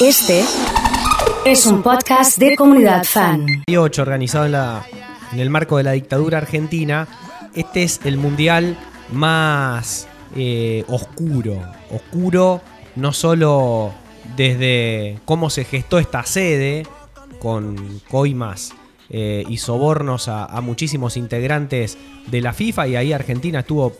[0.00, 0.42] Este
[1.44, 3.40] es un podcast de comunidad fan.
[3.40, 4.86] 2018, organizado en, la,
[5.30, 7.06] en el marco de la dictadura argentina,
[7.54, 8.78] este es el mundial
[9.12, 11.60] más eh, oscuro.
[11.90, 12.62] Oscuro
[12.96, 13.92] no solo
[14.36, 16.86] desde cómo se gestó esta sede,
[17.38, 18.72] con coimas
[19.10, 23.92] eh, y sobornos a, a muchísimos integrantes de la FIFA, y ahí Argentina estuvo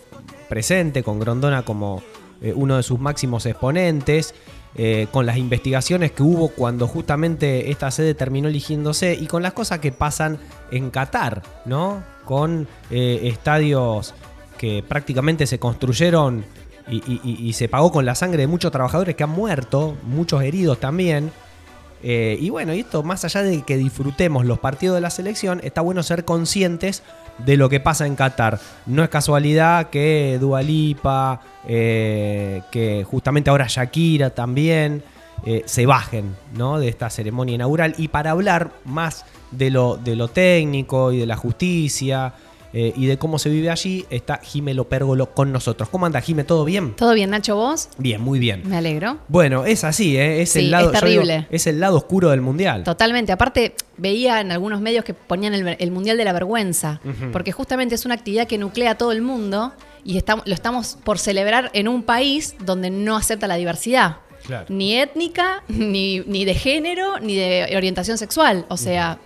[0.48, 2.03] presente con Grondona como
[2.41, 4.35] eh, uno de sus máximos exponentes.
[4.77, 9.53] Eh, con las investigaciones que hubo cuando justamente esta sede terminó eligiéndose y con las
[9.53, 10.39] cosas que pasan
[10.71, 12.04] en Qatar, ¿no?
[12.25, 14.14] Con eh, estadios
[14.58, 16.44] que prácticamente se construyeron
[16.89, 21.30] y, se pagó con la sangre de muchos trabajadores que han muerto, muchos heridos también.
[22.03, 25.61] Eh, y bueno, y esto más allá de que disfrutemos los partidos de la selección,
[25.63, 27.03] está bueno ser conscientes
[27.39, 28.58] de lo que pasa en Qatar.
[28.86, 35.03] No es casualidad que Dualipa, que justamente ahora Shakira también,
[35.47, 36.78] eh, se bajen ¿no?
[36.78, 37.94] de esta ceremonia inaugural.
[37.97, 42.34] Y para hablar más de lo, de lo técnico y de la justicia
[42.72, 45.88] eh, y de cómo se vive allí, está Jimelo Pérgolo con nosotros.
[45.88, 46.44] ¿Cómo anda Jime?
[46.44, 46.94] ¿Todo bien?
[46.96, 47.88] ¿Todo bien, Nacho, vos?
[47.98, 48.62] Bien, muy bien.
[48.64, 49.18] Me alegro.
[49.28, 50.42] Bueno, es así, ¿eh?
[50.42, 51.46] es Sí, el lado es digo, terrible.
[51.50, 52.84] es el lado oscuro del mundial.
[52.84, 53.32] Totalmente.
[53.32, 57.00] Aparte, veía en algunos medios que ponían el, el Mundial de la Vergüenza,
[57.32, 59.72] porque justamente es una actividad que nuclea a todo el mundo
[60.05, 64.18] y lo estamos por celebrar en un país donde no acepta la diversidad.
[64.50, 64.66] Claro.
[64.68, 68.66] Ni étnica, ni, ni de género, ni de orientación sexual.
[68.68, 69.18] O sea,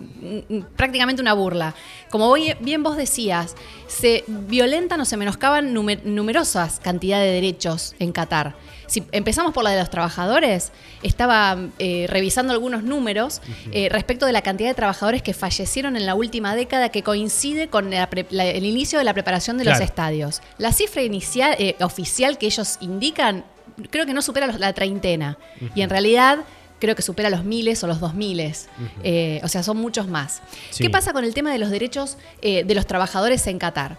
[0.77, 1.75] prácticamente una burla.
[2.11, 3.57] Como bien vos decías,
[3.89, 8.55] se violentan o se menoscaban numer- numerosas cantidades de derechos en Qatar.
[8.87, 10.71] Si empezamos por la de los trabajadores,
[11.03, 13.41] estaba eh, revisando algunos números
[13.73, 17.69] eh, respecto de la cantidad de trabajadores que fallecieron en la última década que coincide
[17.69, 20.43] con la pre- la- el inicio de la preparación de los estadios.
[20.59, 23.45] La cifra inicial, eh, oficial que ellos indican,
[23.91, 25.39] creo que no supera los- la treintena.
[25.75, 26.41] Y en realidad
[26.81, 28.69] creo que supera los miles o los dos miles.
[29.03, 30.43] Eh, o sea, son muchos más.
[30.71, 30.83] Sí.
[30.85, 33.97] ¿Qué pasa con el tema de los derechos eh, de los trabajadores en Qatar?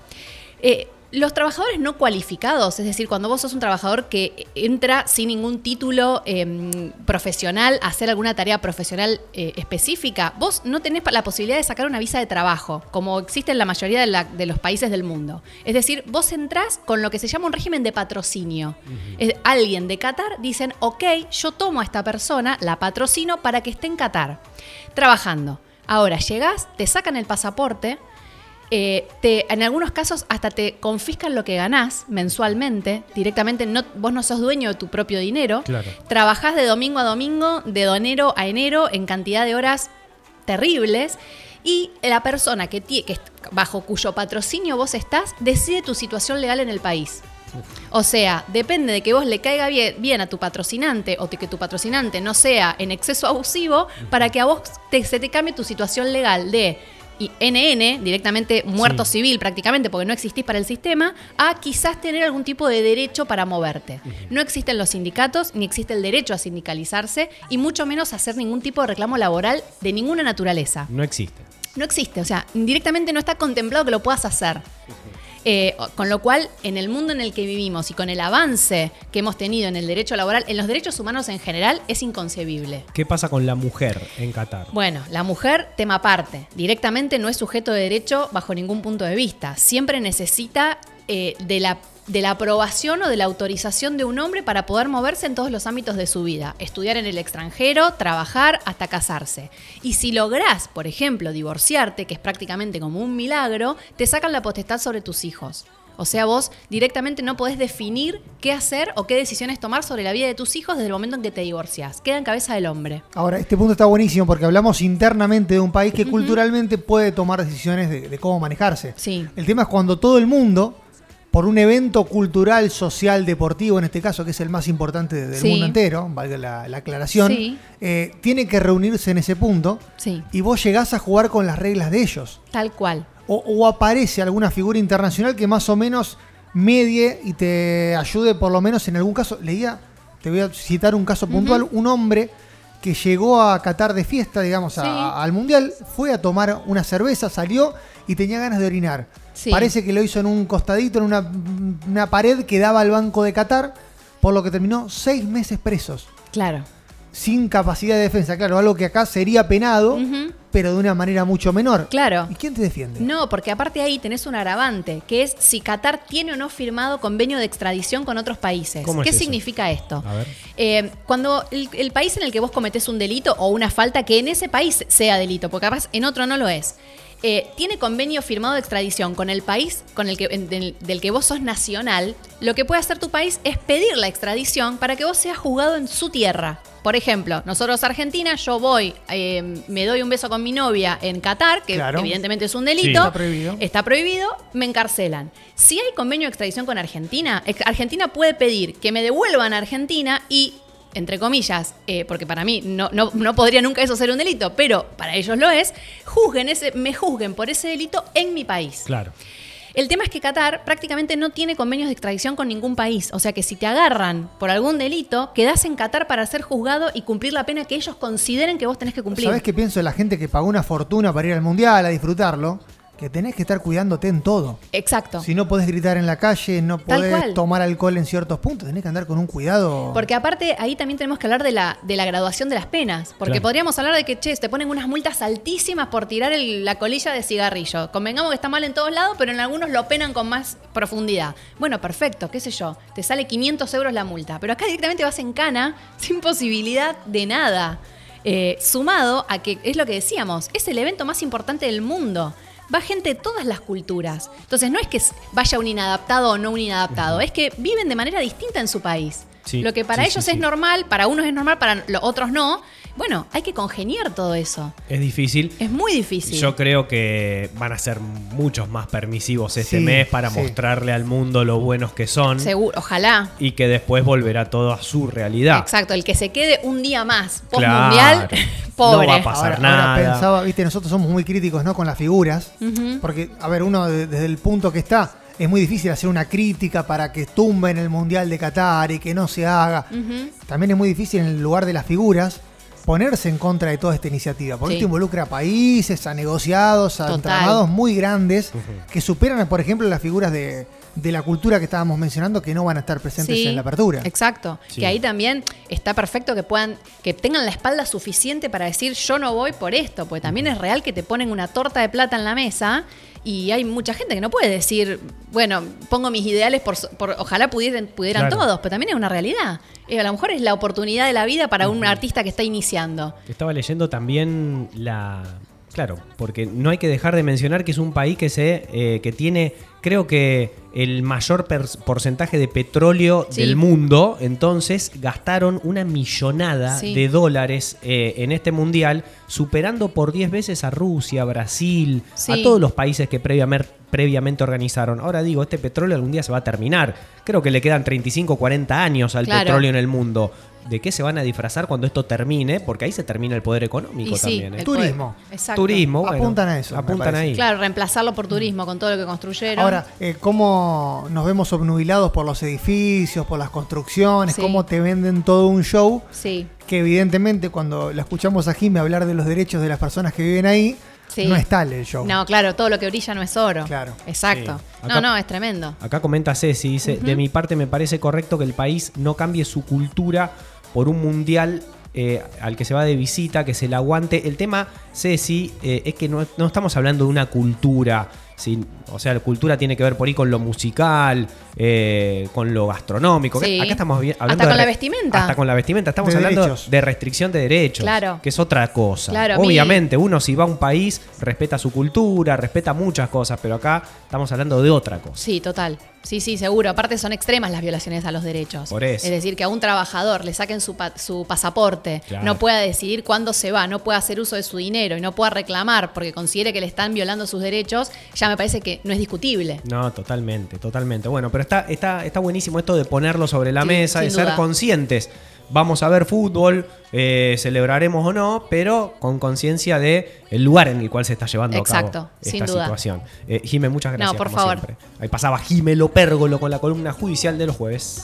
[0.61, 5.29] Eh, los trabajadores no cualificados, es decir, cuando vos sos un trabajador que entra sin
[5.29, 11.23] ningún título eh, profesional a hacer alguna tarea profesional eh, específica, vos no tenés la
[11.23, 14.45] posibilidad de sacar una visa de trabajo, como existe en la mayoría de, la- de
[14.45, 15.41] los países del mundo.
[15.63, 18.75] Es decir, vos entrás con lo que se llama un régimen de patrocinio.
[19.17, 23.69] Es- alguien de Qatar dicen, ok, yo tomo a esta persona, la patrocino para que
[23.69, 24.41] esté en Qatar,
[24.93, 25.59] trabajando.
[25.87, 27.99] Ahora llegás, te sacan el pasaporte,
[28.71, 34.11] eh, te, en algunos casos hasta te confiscan lo que ganás mensualmente, directamente no, vos
[34.11, 35.89] no sos dueño de tu propio dinero, Claro.
[36.07, 39.89] trabajás de domingo a domingo, de enero a enero, en cantidad de horas
[40.45, 41.17] terribles,
[41.63, 42.83] y la persona que,
[43.51, 47.21] bajo cuyo patrocinio vos estás decide tu situación legal en el país.
[47.89, 51.37] O sea, depende de que vos le caiga bien, bien a tu patrocinante o de
[51.37, 54.61] que tu patrocinante no sea en exceso abusivo para que a vos
[54.91, 56.77] te- se te cambie tu situación legal de
[57.19, 59.13] y NN, directamente muerto Sí.
[59.13, 63.25] civil prácticamente porque no existís para el sistema, a quizás tener algún tipo de derecho
[63.25, 64.01] para moverte.
[64.29, 68.61] No existen los sindicatos, ni existe el derecho a sindicalizarse y mucho menos hacer ningún
[68.61, 70.87] tipo de reclamo laboral de ninguna naturaleza.
[70.89, 71.41] No existe.
[71.75, 74.61] No existe, o sea, directamente no está contemplado que lo puedas hacer.
[75.47, 78.91] Eh, con lo cual, en el mundo en el que vivimos y con el avance
[79.11, 82.83] que hemos tenido en el derecho laboral, en los derechos humanos en general, es inconcebible.
[82.93, 84.67] ¿Qué pasa con la mujer en Qatar?
[84.71, 89.15] Bueno, la mujer, tema aparte, directamente no es sujeto de derecho bajo ningún punto de
[89.15, 89.55] vista.
[89.55, 91.77] Siempre necesita eh, de, la,
[92.07, 95.51] de la aprobación o de la autorización de un hombre para poder moverse en todos
[95.51, 96.55] los ámbitos de su vida.
[96.59, 99.49] Estudiar en el extranjero, trabajar, hasta casarse.
[99.81, 104.41] Y si lográs, por ejemplo, divorciarte, que es prácticamente como un milagro, te sacan la
[104.41, 105.65] potestad sobre tus hijos.
[105.97, 110.11] O sea, vos directamente no podés definir qué hacer o qué decisiones tomar sobre la
[110.11, 112.01] vida de tus hijos desde el momento en que te divorcias.
[112.01, 113.03] Queda en cabeza del hombre.
[113.13, 117.45] Ahora, este punto está buenísimo porque hablamos internamente de un país que culturalmente puede tomar
[117.45, 118.93] decisiones de, de cómo manejarse.
[118.97, 119.25] Sí.
[119.35, 120.77] El tema es cuando todo el mundo,
[121.35, 125.37] por un evento cultural, social, deportivo, en este caso, que es el más importante del
[125.41, 125.49] Sí.
[125.49, 127.59] mundo entero, valga la, la aclaración, Sí.
[127.81, 130.23] eh, tiene que reunirse en ese punto Sí.
[130.31, 132.39] y vos llegás a jugar con las reglas de ellos.
[132.51, 133.05] Tal cual.
[133.27, 136.17] O, o aparece alguna figura internacional que más o menos
[136.53, 139.37] medie y te ayude, por lo menos en algún caso.
[139.41, 139.77] Leía,
[140.21, 142.29] te voy a citar un caso puntual: un hombre
[142.81, 147.29] que llegó a Qatar de fiesta, digamos, a- al mundial, fue a tomar una cerveza,
[147.29, 147.73] salió
[148.07, 149.07] y tenía ganas de orinar.
[149.33, 149.49] Sí.
[149.51, 151.29] Parece que lo hizo en un costadito, en una,
[151.87, 153.73] una pared que daba al banco de Qatar,
[154.21, 156.63] por lo que terminó seis meses presos Claro.
[157.11, 158.37] sin capacidad de defensa.
[158.37, 159.97] Claro, algo que acá sería penado,
[160.51, 161.87] pero de una manera mucho menor.
[161.89, 162.27] Claro.
[162.31, 163.01] ¿Y quién te defiende?
[163.01, 166.99] No, porque aparte ahí tenés un agravante, que es si Qatar tiene o no firmado
[167.01, 168.85] convenio de extradición con otros países.
[168.85, 169.19] ¿Cómo es ¿Qué eso?
[169.19, 170.01] significa esto?
[170.05, 170.27] A ver.
[170.57, 174.03] Eh, cuando el, el país en el que vos cometés un delito o una falta
[174.03, 176.75] que en ese país sea delito, porque capaz en otro no lo es,
[177.27, 181.01] eh, tiene convenio firmado de extradición con el país con el que, en- del, del
[181.01, 184.95] que vos sos nacional, lo que puede hacer tu país es pedir la extradición para
[184.95, 186.59] que vos seas juzgado en su tierra.
[186.83, 191.19] Por ejemplo, nosotros Argentina, yo voy, eh, me doy un beso con mi novia en
[191.19, 191.99] Qatar, que Claro.
[192.01, 192.75] evidentemente es un Sí.
[192.75, 192.99] delito.
[192.99, 193.57] Está prohibido.
[193.59, 195.31] Está prohibido, me encarcelan.
[195.55, 200.21] Si hay convenio de extradición con Argentina, Argentina puede pedir que me devuelvan a Argentina
[200.29, 200.53] y,
[200.95, 204.55] entre comillas, eh, porque para mí no, no, no podría nunca eso ser un delito,
[204.55, 205.73] pero para ellos lo es,
[206.05, 208.83] juzguen ese, me juzguen por ese delito en mi país.
[208.85, 209.11] Claro.
[209.75, 213.09] El tema es que Qatar prácticamente no tiene convenios de extradición con ningún país.
[213.11, 216.91] O sea que si te agarran por algún delito, quedás en Qatar para ser juzgado
[216.93, 219.27] y cumplir la pena que ellos consideren que vos tenés que cumplir.
[219.27, 221.89] ¿Sabés qué pienso de la gente que pagó una fortuna para ir al mundial a
[221.89, 222.61] disfrutarlo?
[222.97, 224.57] Que tenés que estar cuidándote en todo.
[224.71, 225.21] Exacto.
[225.21, 228.83] Si no podés gritar en la calle, no podés tomar alcohol en ciertos puntos, tenés
[228.83, 229.91] que andar con un cuidado.
[229.93, 233.13] Porque aparte ahí también tenemos que hablar de la, de la graduación de las penas.
[233.19, 233.41] Porque Claro.
[233.43, 237.11] podríamos hablar de que, che, te ponen unas multas altísimas por tirar el- la colilla
[237.11, 237.91] de cigarrillo.
[237.91, 241.35] Convengamos que está mal en todos lados, pero en algunos lo penan con más profundidad.
[241.59, 242.77] Bueno, perfecto, qué sé yo.
[242.95, 244.39] Te sale 500 euros la multa.
[244.39, 247.79] Pero acá directamente vas en cana sin posibilidad de nada.
[248.23, 252.33] Eh, sumado a que, es lo que decíamos, es el evento más importante del mundo.
[252.73, 254.29] Va gente de todas las culturas.
[254.41, 255.01] Entonces no es que
[255.33, 258.81] vaya un inadaptado o no un inadaptado, es que viven de manera distinta en su
[258.81, 259.23] país.
[259.45, 260.41] Sí, Lo que para sí, ellos sí, es sí.
[260.41, 262.63] normal, para unos es normal, para los otros no.
[262.97, 264.73] Bueno, hay que congeniar todo eso.
[264.89, 265.53] Es difícil.
[265.59, 266.39] Es muy difícil.
[266.39, 270.39] Yo creo que van a ser muchos más permisivos este Sí, mes para sí.
[270.39, 273.29] mostrarle al mundo lo buenos que son Seguro, ojalá.
[273.37, 275.59] y que después volverá todo a su realidad.
[275.59, 278.29] Exacto, el que se quede un día más post Claro.
[278.75, 279.07] pobre.
[279.07, 279.93] No va a pasar ahora, nada.
[279.95, 281.73] ahora pensaba, viste, nosotros somos muy críticos, ¿no?
[281.73, 282.51] Con las figuras.
[283.01, 286.25] Porque, a ver, uno de- desde el punto que está, es muy difícil hacer una
[286.25, 289.85] crítica para que tumben el Mundial de Qatar y que no se haga.
[290.47, 292.39] También es muy difícil en el lugar de las figuras
[292.85, 294.57] ponerse en contra de toda esta iniciativa.
[294.57, 294.77] Porque Sí.
[294.77, 297.15] esto involucra a países, a negociados, a Total.
[297.17, 298.51] entramados muy grandes
[298.91, 302.63] que superan, por ejemplo, las figuras de, de la cultura que estábamos mencionando que no
[302.63, 304.01] van a estar presentes Sí, en la apertura.
[304.03, 304.59] Exacto.
[304.67, 304.81] Sí.
[304.81, 309.17] Que ahí también está perfecto que puedan, que tengan la espalda suficiente para decir yo
[309.19, 312.15] no voy por esto, porque también es real que te ponen una torta de plata
[312.15, 312.83] en la mesa
[313.25, 314.99] y hay mucha gente que no puede decir,
[315.33, 318.37] bueno, pongo mis ideales por, por- ojalá pudieran, pudieran Claro.
[318.45, 319.59] todos, pero también es una realidad.
[319.89, 322.43] Eh, a lo mejor es la oportunidad de la vida para un artista que está
[322.43, 323.13] iniciando.
[323.27, 325.23] Estaba leyendo también la.
[325.75, 329.01] Claro, porque no hay que dejar de mencionar que es un país que se eh,
[329.03, 331.45] que tiene, creo que el mayor
[331.85, 333.41] porcentaje de petróleo Sí.
[333.41, 334.17] del mundo.
[334.21, 336.95] Entonces gastaron una millonada Sí.
[336.95, 342.31] de dólares eh, en este mundial, superando por 10 veces a Rusia, Brasil, Sí.
[342.31, 344.99] a todos los países que previamente, previamente organizaron.
[344.99, 346.95] Ahora digo, este petróleo algún día se va a terminar.
[347.23, 349.45] Creo que le quedan 35, 40 años al Claro.
[349.45, 350.31] petróleo en el mundo.
[350.69, 352.59] ¿De qué se van a disfrazar cuando esto termine?
[352.59, 354.53] Porque ahí se termina el poder económico Y sí, también.
[354.55, 354.57] ¿eh?
[354.59, 355.15] el Turismo.
[355.29, 355.61] Exacto.
[355.61, 357.35] Turismo, bueno, Apuntan a eso, Apuntan ahí.
[357.35, 359.59] Claro, reemplazarlo por turismo con todo lo que construyeron.
[359.63, 364.41] Ahora, eh, cómo nos vemos obnubilados por los edificios, por las construcciones, Sí.
[364.41, 366.47] cómo te venden todo un show, sí.
[366.65, 370.23] que evidentemente cuando la escuchamos a Jimmy hablar de los derechos de las personas que
[370.23, 370.75] viven ahí,
[371.07, 371.25] Sí.
[371.27, 372.05] no es tal el show.
[372.05, 373.63] No, claro, todo lo que brilla no es oro.
[373.65, 373.93] Claro.
[374.07, 374.57] Exacto.
[374.57, 374.65] Sí.
[374.83, 375.75] No, Acá- no, es tremendo.
[375.79, 379.45] Acá comenta Ceci, dice, de mi parte me parece correcto que el país no cambie
[379.45, 380.31] su cultura
[380.73, 381.63] por un mundial
[381.93, 384.27] eh, al que se va de visita, que se la aguante.
[384.27, 388.09] El tema, Ceci, eh, es que no, no estamos hablando de una cultura.
[388.35, 388.59] ¿Sí?
[388.91, 391.27] O sea, la cultura tiene que ver por ahí con lo musical,
[391.57, 393.39] eh, con lo gastronómico.
[393.39, 393.59] Sí.
[393.59, 395.21] Acá estamos hablando Hasta de con la re- vestimenta.
[395.21, 395.89] Hasta con la vestimenta.
[395.91, 396.69] Estamos De hablando derechos.
[396.69, 397.83] de restricción de derechos.
[397.83, 398.19] Claro.
[398.21, 399.11] Que es otra cosa.
[399.11, 403.55] Claro, Obviamente, uno si va a un país, respeta su cultura, respeta muchas cosas, pero
[403.55, 405.15] acá estamos hablando de otra cosa.
[405.15, 405.77] Sí, total.
[406.03, 406.69] Sí, sí, seguro.
[406.69, 408.69] Aparte son extremas las violaciones a los derechos.
[408.69, 409.05] Por eso.
[409.05, 412.23] Es decir, que a un trabajador le saquen su, pa- su pasaporte, Claro.
[412.23, 415.13] no pueda decidir cuándo se va, no pueda hacer uso de su dinero y no
[415.13, 418.93] pueda reclamar porque considere que le están violando sus derechos, ya me parece que no
[418.93, 419.61] es discutible.
[419.65, 421.07] No, totalmente, totalmente.
[421.07, 424.15] Bueno, pero está, está, está buenísimo esto de ponerlo sobre la Sí, mesa, de sin
[424.15, 424.35] ser duda.
[424.35, 425.09] conscientes.
[425.51, 430.79] Vamos a ver fútbol, eh, celebraremos o no, pero con conciencia de el lugar en
[430.79, 432.63] el cual se está llevando a Exacto, cabo sin esta duda.
[432.65, 433.01] situación.
[433.27, 434.11] Eh, Jime, muchas gracias.
[434.13, 434.55] No, por como favor.
[434.57, 434.75] siempre.
[434.99, 438.03] Ahí pasaba Jime Lopérgolo con la columna judicial de los jueves.